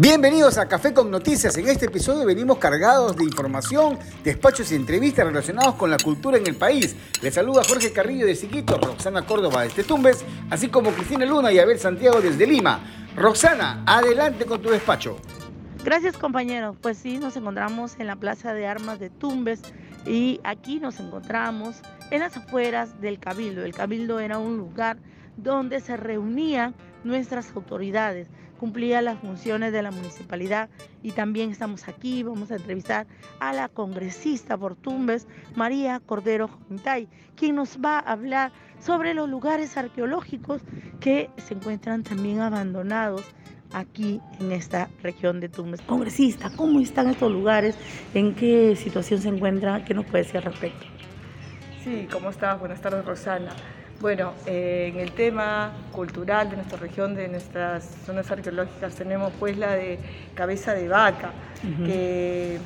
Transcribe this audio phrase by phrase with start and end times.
[0.00, 1.56] Bienvenidos a Café con Noticias.
[1.56, 6.46] En este episodio venimos cargados de información, despachos y entrevistas relacionados con la cultura en
[6.46, 6.94] el país.
[7.20, 11.58] Les saluda Jorge Carrillo de Siquito, Roxana Córdoba desde Tumbes, así como Cristina Luna y
[11.58, 12.78] Abel Santiago desde Lima.
[13.16, 15.16] Roxana, adelante con tu despacho.
[15.84, 16.76] Gracias compañeros.
[16.80, 19.62] Pues sí, nos encontramos en la Plaza de Armas de Tumbes
[20.06, 21.74] y aquí nos encontramos
[22.12, 23.64] en las afueras del Cabildo.
[23.64, 24.98] El Cabildo era un lugar
[25.36, 28.28] donde se reunían nuestras autoridades
[28.58, 30.68] cumplía las funciones de la municipalidad
[31.02, 33.06] y también estamos aquí, vamos a entrevistar
[33.40, 39.28] a la congresista por Tumbes, María Cordero Jontay, quien nos va a hablar sobre los
[39.28, 40.62] lugares arqueológicos
[41.00, 43.24] que se encuentran también abandonados
[43.72, 45.80] aquí en esta región de Tumbes.
[45.82, 47.76] Congresista, ¿cómo están estos lugares?
[48.14, 49.84] ¿En qué situación se encuentran?
[49.84, 50.86] ¿Qué nos puede decir al respecto?
[51.84, 52.58] Sí, ¿cómo estás?
[52.58, 53.50] Buenas tardes, Rosana.
[54.00, 59.58] Bueno, eh, en el tema cultural de nuestra región, de nuestras zonas arqueológicas, tenemos pues
[59.58, 59.98] la de
[60.34, 61.32] Cabeza de Vaca,
[61.84, 62.58] que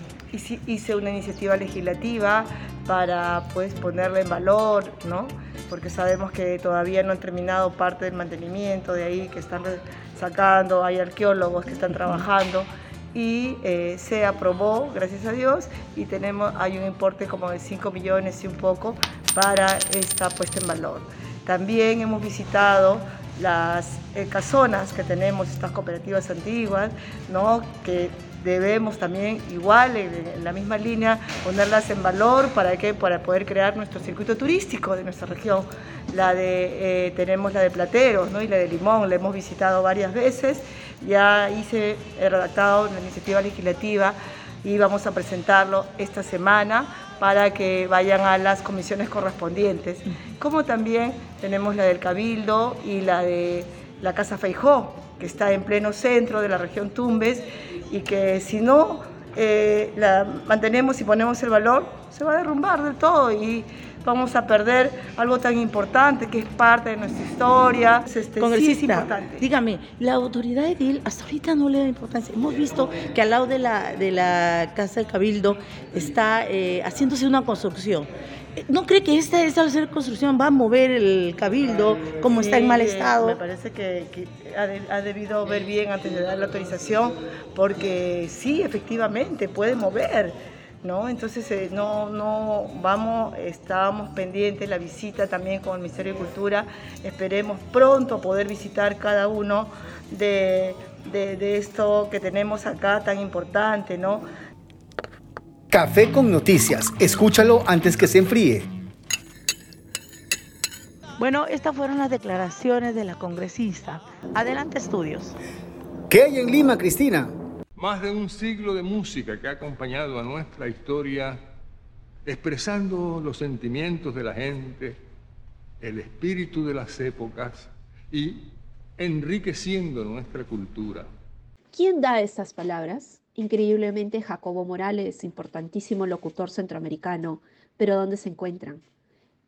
[0.66, 2.44] hice una iniciativa legislativa
[2.86, 5.26] para pues ponerla en valor, ¿no?
[5.72, 9.62] porque sabemos que todavía no han terminado parte del mantenimiento de ahí, que están
[10.20, 12.62] sacando, hay arqueólogos que están trabajando
[13.14, 17.90] y eh, se aprobó, gracias a Dios, y tenemos, hay un importe como de 5
[17.90, 18.94] millones y un poco
[19.34, 21.00] para esta puesta en valor.
[21.46, 23.00] También hemos visitado
[23.40, 26.90] las eh, casonas que tenemos, estas cooperativas antiguas,
[27.30, 27.62] ¿no?
[27.84, 28.10] que
[28.44, 33.76] debemos también, igual en, la misma línea, ponerlas en valor para, que, para poder crear
[33.76, 35.64] nuestro circuito turístico de nuestra región.
[36.14, 38.42] La de, eh, tenemos la de Plateros ¿no?
[38.42, 40.60] y la de Limón, la hemos visitado varias veces,
[41.06, 44.14] ya hice, he redactado una iniciativa legislativa
[44.64, 46.86] y vamos a presentarlo esta semana
[47.22, 49.98] para que vayan a las comisiones correspondientes.
[50.40, 53.64] Como también tenemos la del Cabildo y la de
[54.00, 57.40] la Casa Feijó, que está en pleno centro de la región Tumbes
[57.92, 59.02] y que si no
[59.36, 63.64] eh, la mantenemos y ponemos el valor, se va a derrumbar del todo y
[64.04, 68.04] vamos a perder algo tan importante que es parte de nuestra historia.
[68.06, 69.36] Este, sí es importante.
[69.40, 72.34] dígame, la autoridad edil hasta ahorita no le da importancia.
[72.34, 75.56] Hemos visto que al lado de la, de la Casa del Cabildo
[75.94, 78.06] está eh, haciéndose una construcción.
[78.68, 82.82] ¿No cree que esta, esta construcción va a mover el cabildo como está en mal
[82.82, 83.26] estado?
[83.26, 84.28] Me parece que,
[84.90, 87.14] ha, debido ver bien antes de dar la autorización,
[87.54, 90.32] porque sí, efectivamente, puede mover.
[90.82, 91.08] ¿No?
[91.08, 96.66] Entonces eh, no, no vamos, estábamos pendientes la visita también con el Ministerio de Cultura,
[97.04, 99.68] esperemos pronto poder visitar cada uno
[100.10, 100.74] de,
[101.12, 104.22] de, esto que tenemos acá tan importante, ¿no?
[105.68, 108.62] Café con noticias, escúchalo antes que se enfríe.
[111.18, 114.02] Bueno, estas fueron las declaraciones de la congresista.
[114.34, 115.34] Adelante, estudios.
[116.10, 117.28] ¿Qué hay en Lima, Cristina?
[117.82, 121.36] Más de un siglo de música que ha acompañado a nuestra historia,
[122.24, 124.94] expresando los sentimientos de la gente,
[125.80, 127.68] el espíritu de las épocas
[128.12, 128.52] y
[128.96, 131.06] enriqueciendo nuestra cultura.
[131.76, 133.20] ¿Quién da estas palabras?
[133.34, 137.42] Increíblemente Jacobo Morales, importantísimo locutor centroamericano,
[137.76, 138.80] pero ¿dónde se encuentran?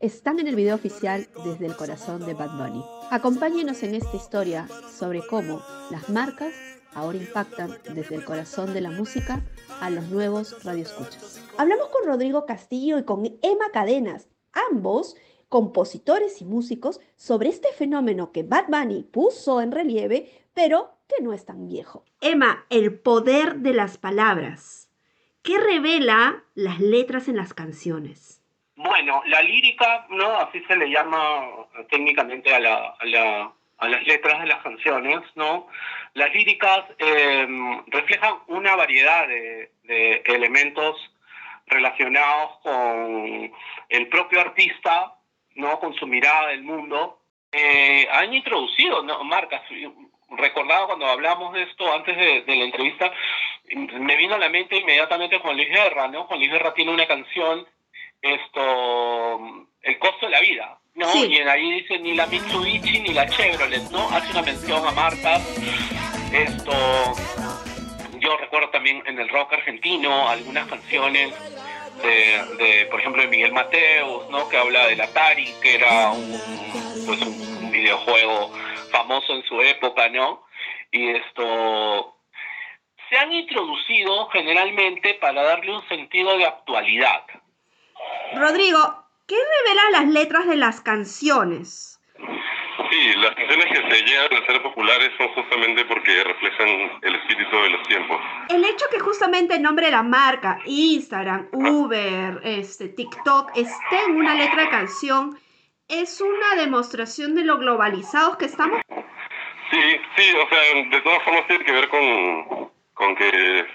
[0.01, 2.85] Están en el video oficial desde el corazón de Bad Bunny.
[3.13, 5.63] Acompáñenos en esta historia sobre cómo
[5.93, 6.53] las marcas
[6.95, 9.43] ahora impactan desde el corazón de la música
[9.81, 11.43] a los nuevos radioescuchas.
[11.59, 14.29] Hablamos con Rodrigo Castillo y con Emma Cadenas,
[14.71, 15.17] ambos
[15.49, 21.33] compositores y músicos, sobre este fenómeno que Bad Bunny puso en relieve, pero que no
[21.33, 22.05] es tan viejo.
[22.21, 24.91] Emma, el poder de las palabras.
[25.43, 28.43] ¿Qué revela las letras en las canciones?
[28.77, 30.27] Bueno, la lírica, ¿no?
[30.39, 31.47] Así se le llama
[31.89, 35.69] técnicamente a la a las letras de las canciones, ¿no?
[36.15, 37.47] Las líricas eh,
[37.89, 39.71] reflejan una variedad de,
[40.27, 40.97] elementos
[41.67, 43.53] relacionados con
[43.89, 45.15] el propio artista,
[45.57, 45.79] ¿no?
[45.81, 47.21] Con su mirada del mundo.
[47.53, 49.63] Eh, han introducido marcas.
[50.31, 53.13] Recordaba cuando hablamos de esto antes de, la entrevista,
[53.75, 56.25] me vino a la mente inmediatamente Juan Luis Guerra, ¿no?
[56.25, 57.67] Juan Luis Guerra tiene una canción,
[58.23, 63.29] esto, El costo de la vida, no, y ahí dice ni la Mitsubishi ni la
[63.29, 64.09] Chevrolet, ¿no?
[64.11, 65.43] Hace una mención a marcas.
[66.33, 66.73] Esto,
[68.21, 71.35] yo recuerdo también en el rock argentino algunas canciones
[72.03, 74.49] de, por ejemplo, de Miguel Mateos, ¿no?
[74.49, 76.41] Que habla del Atari, que era un,
[77.07, 78.53] pues un videojuego
[78.91, 80.47] famoso en su época, ¿no?
[80.91, 82.17] Y esto
[83.09, 87.23] se han introducido generalmente para darle un sentido de actualidad.
[88.35, 91.99] Rodrigo, ¿Qué revelan las letras de las canciones?
[92.91, 96.69] Sí, las canciones que se llegan a ser populares son justamente porque reflejan
[97.01, 98.21] el espíritu de los tiempos.
[98.51, 104.17] El hecho que justamente el nombre de la marca, Instagram, Uber, este, TikTok, esté en
[104.17, 105.39] una letra de canción,
[105.89, 108.83] es una demostración de lo globalizados que estamos.
[109.71, 113.67] Sí, sí, o sea, de todas formas tiene que ver con, con que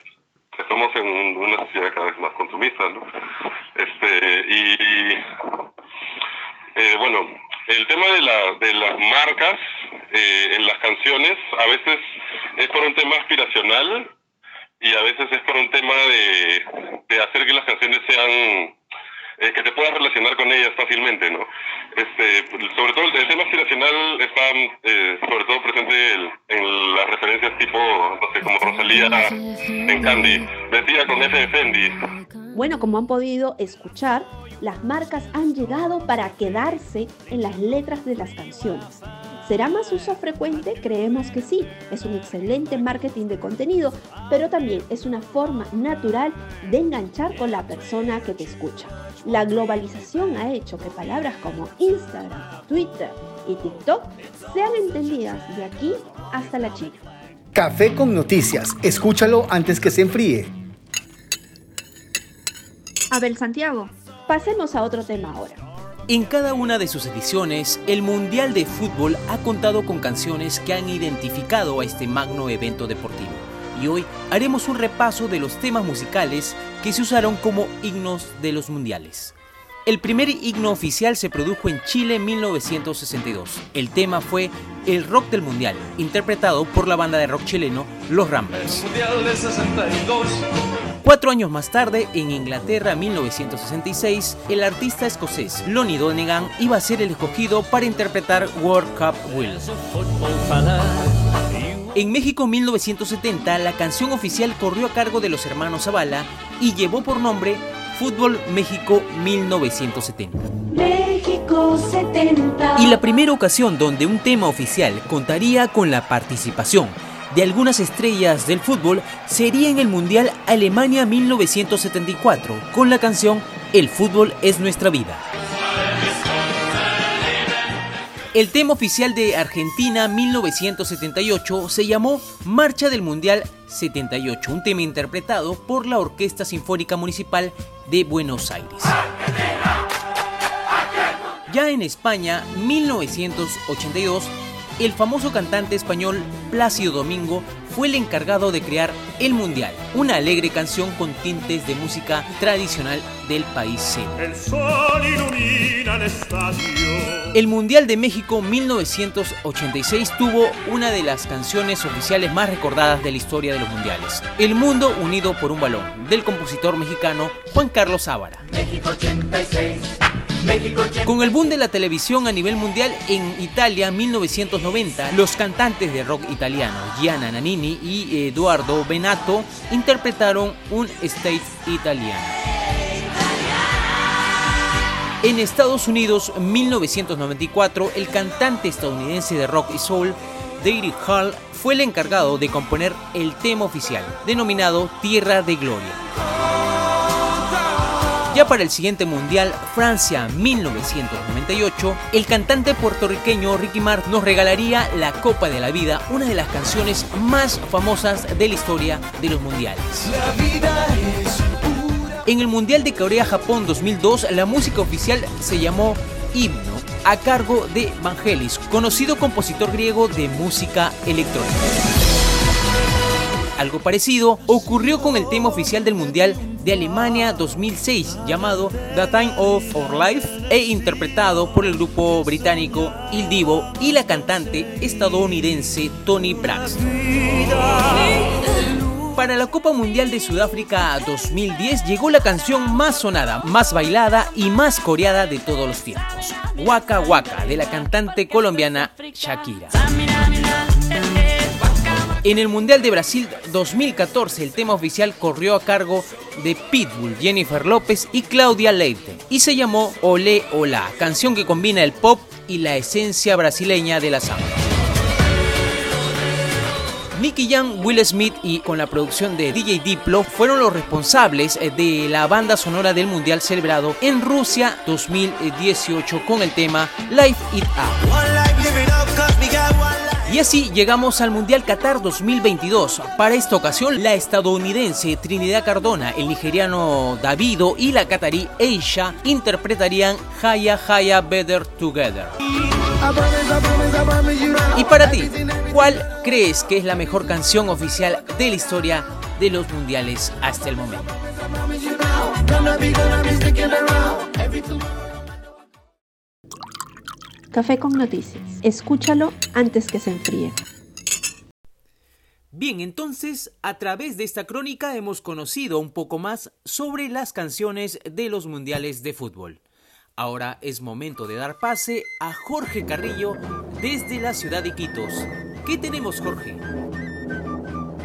[0.60, 3.02] estamos en una sociedad cada vez más consumista, ¿no?
[4.10, 5.14] Y
[6.76, 7.28] eh, bueno,
[7.68, 9.60] el tema de, la, de las marcas
[10.12, 12.00] eh, en las canciones a veces
[12.58, 14.10] es por un tema aspiracional
[14.82, 16.66] y a veces es por un tema de,
[17.10, 18.76] de hacer que las canciones sean
[19.42, 21.48] eh, que te puedas relacionar con ellas fácilmente, ¿no?
[21.96, 22.46] Este,
[22.76, 24.42] sobre todo el, tema aspiracional está
[24.84, 26.14] eh, sobre todo presente
[26.50, 27.80] en las referencias tipo,
[28.44, 31.92] como Rosalía en Candy, vestida con F de Fendi.
[32.56, 34.26] Bueno, como han podido escuchar,
[34.62, 39.02] las marcas han llegado para quedarse en las letras de las canciones.
[39.48, 40.76] ¿Será más uso frecuente?
[40.80, 41.66] Creemos que sí.
[41.90, 43.92] Es un excelente marketing de contenido,
[44.30, 46.34] pero también es una forma natural
[46.70, 48.88] de enganchar con la persona que te escucha.
[49.26, 53.10] La globalización ha hecho que palabras como Instagram, Twitter
[53.48, 54.04] y TikTok
[54.54, 55.94] sean entendidas de aquí
[56.32, 56.94] hasta la China.
[57.54, 58.76] Café con noticias.
[58.84, 60.59] Escúchalo antes que se enfríe.
[63.12, 63.90] Abel Santiago,
[64.28, 65.56] pasemos a otro tema ahora.
[66.08, 70.74] En cada una de sus ediciones, el Mundial de Fútbol ha contado con canciones que
[70.74, 73.30] han identificado a este magno evento deportivo.
[73.82, 78.52] Y hoy haremos un repaso de los temas musicales que se usaron como himnos de
[78.52, 79.34] los mundiales.
[79.86, 83.60] El primer himno oficial se produjo en Chile en 1962.
[83.74, 84.52] El tema fue
[84.86, 88.84] El Rock del Mundial, interpretado por la banda de rock chileno Los Ramblers.
[91.04, 97.02] Cuatro años más tarde, en Inglaterra 1966, el artista escocés Lonnie Donegan iba a ser
[97.02, 99.58] el escogido para interpretar World Cup Will.
[101.96, 106.24] En México 1970, la canción oficial corrió a cargo de los hermanos Zavala
[106.62, 107.56] y llevó por nombre
[107.98, 110.38] Fútbol México 1970.
[110.74, 112.76] México 70.
[112.80, 116.88] Y la primera ocasión donde un tema oficial contaría con la participación
[117.36, 123.42] de algunas estrellas del fútbol sería en el Mundial Alemania 1974 con la canción
[123.74, 125.18] El fútbol es nuestra vida.
[128.36, 135.56] El tema oficial de Argentina 1978 se llamó Marcha del Mundial 78, un tema interpretado
[135.56, 137.52] por la Orquesta Sinfónica Municipal
[137.90, 138.84] de Buenos Aires.
[141.52, 144.24] Ya en España, 1982,
[144.80, 146.22] el famoso cantante español
[146.52, 147.44] Plácido Domingo
[147.76, 153.02] fue el encargado de crear El Mundial, una alegre canción con tintes de música tradicional
[153.28, 156.60] del país El sol ilumina el estadio.
[157.36, 163.18] El Mundial de México 1986 tuvo una de las canciones oficiales más recordadas de la
[163.18, 168.08] historia de los mundiales, El Mundo Unido por un Balón, del compositor mexicano Juan Carlos
[168.08, 168.44] Ávara.
[168.52, 170.09] México 86.
[171.06, 176.04] Con el boom de la televisión a nivel mundial en Italia 1990, los cantantes de
[176.04, 182.24] rock italiano Gianna Nannini y Eduardo Benato interpretaron un stage italiano.
[185.24, 190.16] En Estados Unidos 1994, el cantante estadounidense de rock y soul
[190.64, 196.39] David Hall fue el encargado de componer el tema oficial, denominado Tierra de Gloria.
[198.36, 205.12] Ya para el siguiente mundial, Francia 1998, el cantante puertorriqueño Ricky Martin nos regalaría La
[205.14, 209.42] Copa de la Vida, una de las canciones más famosas de la historia de los
[209.42, 209.84] mundiales.
[212.28, 215.96] En el Mundial de Corea-Japón 2002, la música oficial se llamó
[216.36, 221.99] Himno, a cargo de Vangelis, conocido compositor griego de música electrónica.
[223.60, 229.34] Algo parecido ocurrió con el tema oficial del Mundial de Alemania 2006 llamado The Time
[229.38, 235.92] of Our Life e interpretado por el grupo británico Il Divo y la cantante estadounidense
[236.06, 236.88] Tony Braxton.
[239.18, 244.50] Para la Copa Mundial de Sudáfrica 2010 llegó la canción más sonada, más bailada y
[244.50, 249.68] más coreada de todos los tiempos, Waka Waka de la cantante colombiana Shakira.
[252.24, 256.04] En el Mundial de Brasil 2014 el tema oficial corrió a cargo
[256.44, 261.82] de Pitbull, Jennifer López y Claudia Leite y se llamó Olé Olá, canción que combina
[261.82, 264.46] el pop y la esencia brasileña de la samba.
[267.22, 272.08] Nicky Jam, Will Smith y con la producción de DJ Diplo fueron los responsables de
[272.10, 278.29] la banda sonora del mundial celebrado en Rusia 2018 con el tema Life It Up.
[280.32, 283.02] Y así llegamos al Mundial Qatar 2022.
[283.18, 290.18] Para esta ocasión, la estadounidense Trinidad Cardona, el nigeriano Davido y la catarí Aisha interpretarían
[290.44, 292.28] Haya Haya Better Together.
[294.78, 295.32] Y para ti,
[295.74, 299.04] ¿cuál crees que es la mejor canción oficial de la historia
[299.40, 301.12] de los mundiales hasta el momento?
[307.52, 308.44] Café con noticias.
[308.62, 310.54] Escúchalo antes que se enfríe.
[312.52, 318.00] Bien, entonces, a través de esta crónica hemos conocido un poco más sobre las canciones
[318.10, 319.62] de los mundiales de fútbol.
[320.16, 323.34] Ahora es momento de dar pase a Jorge Carrillo
[323.82, 325.14] desde la ciudad de Iquitos.
[325.66, 326.58] ¿Qué tenemos, Jorge?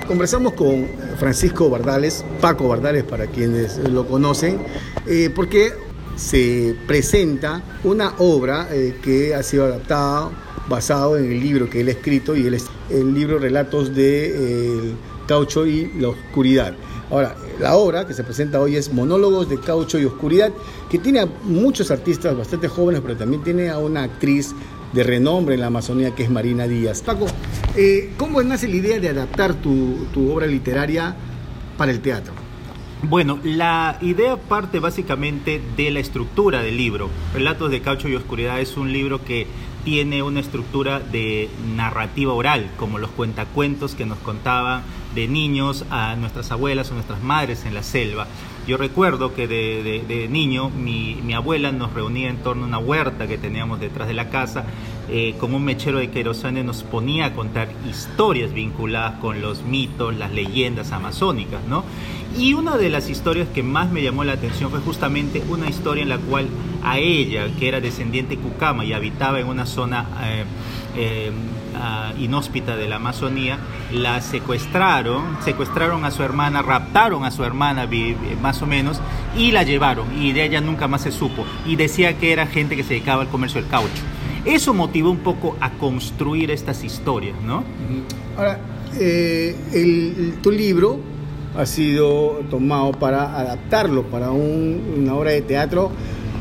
[0.06, 0.86] Conversamos con
[1.18, 4.60] Francisco Bardales, Paco Bardales para quienes lo conocen,
[5.06, 5.72] eh, porque
[6.16, 10.30] se presenta una obra eh, que ha sido adaptada
[10.68, 12.58] basado en el libro que él ha escrito y el,
[12.90, 14.94] el libro Relatos de eh,
[15.26, 16.74] Caucho y la Oscuridad.
[17.10, 20.52] Ahora, la obra que se presenta hoy es Monólogos de Caucho y Oscuridad,
[20.90, 24.54] que tiene a muchos artistas bastante jóvenes, pero también tiene a una actriz
[24.92, 27.02] de renombre en la Amazonía que es Marina Díaz.
[27.02, 27.26] Paco,
[27.76, 31.14] eh, ¿cómo nace la idea de adaptar tu, tu obra literaria
[31.76, 32.43] para el teatro?
[33.06, 37.10] Bueno, la idea parte básicamente de la estructura del libro.
[37.34, 39.46] Relatos de Caucho y Oscuridad es un libro que
[39.84, 44.82] tiene una estructura de narrativa oral, como los cuentacuentos que nos contaban
[45.14, 48.26] de niños a nuestras abuelas o nuestras madres en la selva.
[48.66, 53.36] Yo recuerdo que de, niño mi, abuela nos reunía en torno a una huerta que
[53.36, 54.64] teníamos detrás de la casa,
[55.10, 60.16] eh, con un mechero de querosene nos ponía a contar historias vinculadas con los mitos,
[60.16, 61.84] las leyendas amazónicas, ¿no?
[62.38, 66.02] Y una de las historias que más me llamó la atención fue justamente una historia
[66.02, 66.48] en la cual
[66.84, 70.44] a ella, que era descendiente cucama y habitaba en una zona eh,
[70.96, 71.32] eh,
[72.18, 73.58] inhóspita de la Amazonía,
[73.92, 77.88] la secuestraron, secuestraron a su hermana, raptaron a su hermana
[78.40, 79.00] más o menos
[79.36, 82.76] y la llevaron y de ella nunca más se supo y decía que era gente
[82.76, 84.02] que se dedicaba al comercio del caucho.
[84.44, 87.64] Eso motivó un poco a construir estas historias, ¿no?
[88.36, 88.60] Ahora,
[89.00, 91.00] eh, tu libro
[91.56, 95.90] ha sido tomado para adaptarlo para una obra de teatro.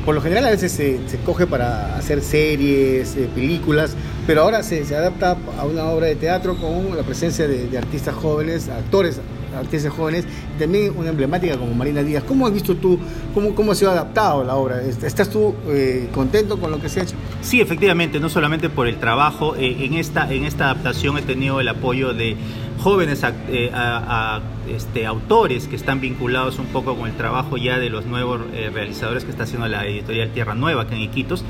[0.06, 3.96] Por lo general a veces se, coge para hacer series, eh, películas,
[4.28, 8.68] pero ahora se, adapta a una obra de teatro con la presencia de, artistas jóvenes,
[8.70, 9.22] actores
[9.58, 10.26] artistas jóvenes,
[10.58, 12.24] también una emblemática como Marina Díaz.
[12.28, 13.00] ¿Cómo has visto tú,
[13.36, 14.82] cómo, cómo ha sido adaptado la obra?
[14.82, 17.16] ¿Estás tú eh, contento con lo que se ha hecho?
[17.42, 21.60] Sí, efectivamente, no solamente por el trabajo, eh, en, esta, en esta adaptación he tenido
[21.60, 22.36] el apoyo de
[22.80, 23.72] jóvenes eh,
[24.68, 28.70] este, autores que están vinculados un poco con el trabajo ya de los nuevos eh,
[28.74, 31.44] realizadores que está haciendo la editorial Tierra Nueva aquí en Iquitos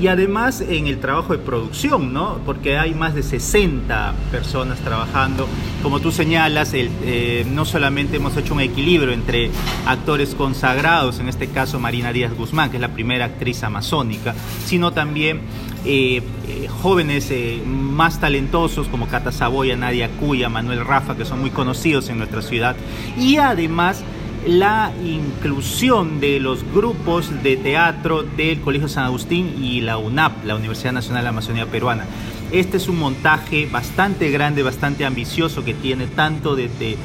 [0.00, 2.38] y además en el trabajo de producción, ¿no?
[2.44, 5.48] porque hay más de 60 personas trabajando.
[5.82, 9.50] Como tú señalas, eh, no solamente hemos hecho un equilibrio entre
[9.86, 14.92] actores consagrados, en este caso Marina Díaz Guzmán, que es la primera actriz amazónica, sino
[14.92, 15.40] también
[15.88, 21.40] eh, eh, jóvenes eh, más talentosos como Cata Saboya, Nadia Cuya, Manuel Rafa, que son
[21.40, 22.74] muy conocidos en nuestra ciudad.
[23.16, 24.02] Y además
[24.48, 30.56] la inclusión de los grupos de teatro del Colegio San Agustín y la UNAP, la
[30.56, 32.04] Universidad Nacional de la Amazonía Peruana.
[32.50, 36.98] Este es un montaje bastante grande, bastante ambicioso, que tiene tanto de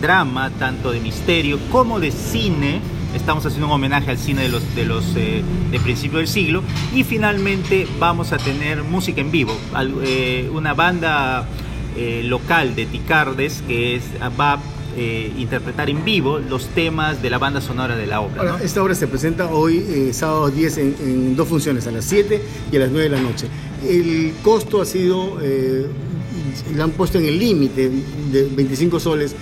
[0.00, 2.80] drama, tanto de misterio, como de cine
[3.14, 6.62] estamos haciendo un homenaje al cine de los de los eh, de principio del siglo
[6.94, 9.56] y finalmente vamos a tener música en vivo
[10.04, 11.46] eh, una banda
[11.96, 14.04] eh, local de Ticardes que es
[14.38, 14.58] va a
[15.38, 18.58] interpretar en vivo los temas de la banda sonora de la obra.
[18.62, 22.78] Esta obra se presenta hoy, sábado 10, en, dos funciones, a las 7 y a
[22.78, 23.46] las 9 de la noche.
[23.88, 25.38] El costo ha sido,
[26.74, 27.90] lo han puesto en el límite
[28.30, 29.34] de 25 soles.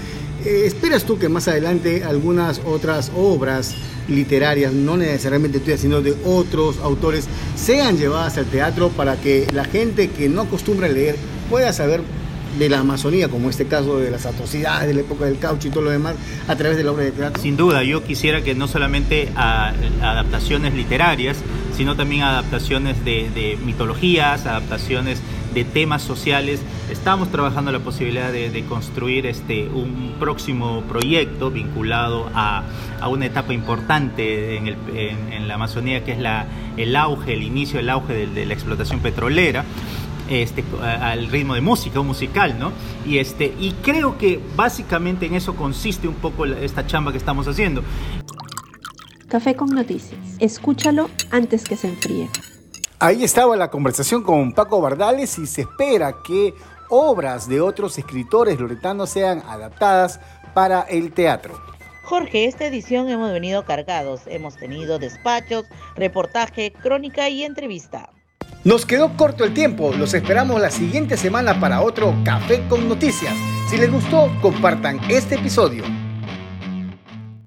[0.45, 3.75] Eh, ¿Esperas tú que más adelante algunas otras obras
[4.09, 9.65] literarias, no necesariamente tuyas, sino de otros autores, sean llevadas al teatro para que la
[9.65, 11.17] gente que no acostumbra a leer
[11.49, 12.01] pueda saber
[12.59, 15.71] de la Amazonía, como este caso de las atrocidades de la época del caucho y
[15.71, 16.17] todo lo demás,
[16.49, 17.41] a través de la obra de teatro?
[17.41, 21.37] Sin duda, yo quisiera que no solamente adaptaciones literarias,
[21.77, 25.21] sino también adaptaciones de mitologías, adaptaciones
[25.54, 26.61] de temas sociales.
[26.90, 32.64] Estamos trabajando la posibilidad de, construir este, un próximo proyecto vinculado a,
[33.09, 37.78] una etapa importante en, el, en, la Amazonía, que es la, el auge, el inicio
[37.78, 39.64] del auge de, la explotación petrolera.
[40.28, 42.71] Este, al ritmo de música, o musical, ¿no?
[43.04, 47.49] Y, este, y creo que básicamente en eso consiste un poco esta chamba que estamos
[47.49, 47.83] haciendo.
[49.26, 50.21] Café con noticias.
[50.38, 52.28] Escúchalo antes que se enfríe.
[53.02, 56.52] Ahí estaba la conversación con Paco Bardales y se espera que
[56.90, 60.21] obras de otros escritores loretanos sean adaptadas
[60.52, 61.59] para el teatro.
[62.04, 64.21] Jorge, esta edición hemos venido cargados.
[64.26, 65.64] Hemos tenido despachos,
[65.97, 68.11] reportaje, crónica y entrevista.
[68.64, 73.33] Nos quedó corto el tiempo, los esperamos la siguiente semana para otro Café con Noticias.
[73.71, 75.85] Si les gustó, compartan este episodio.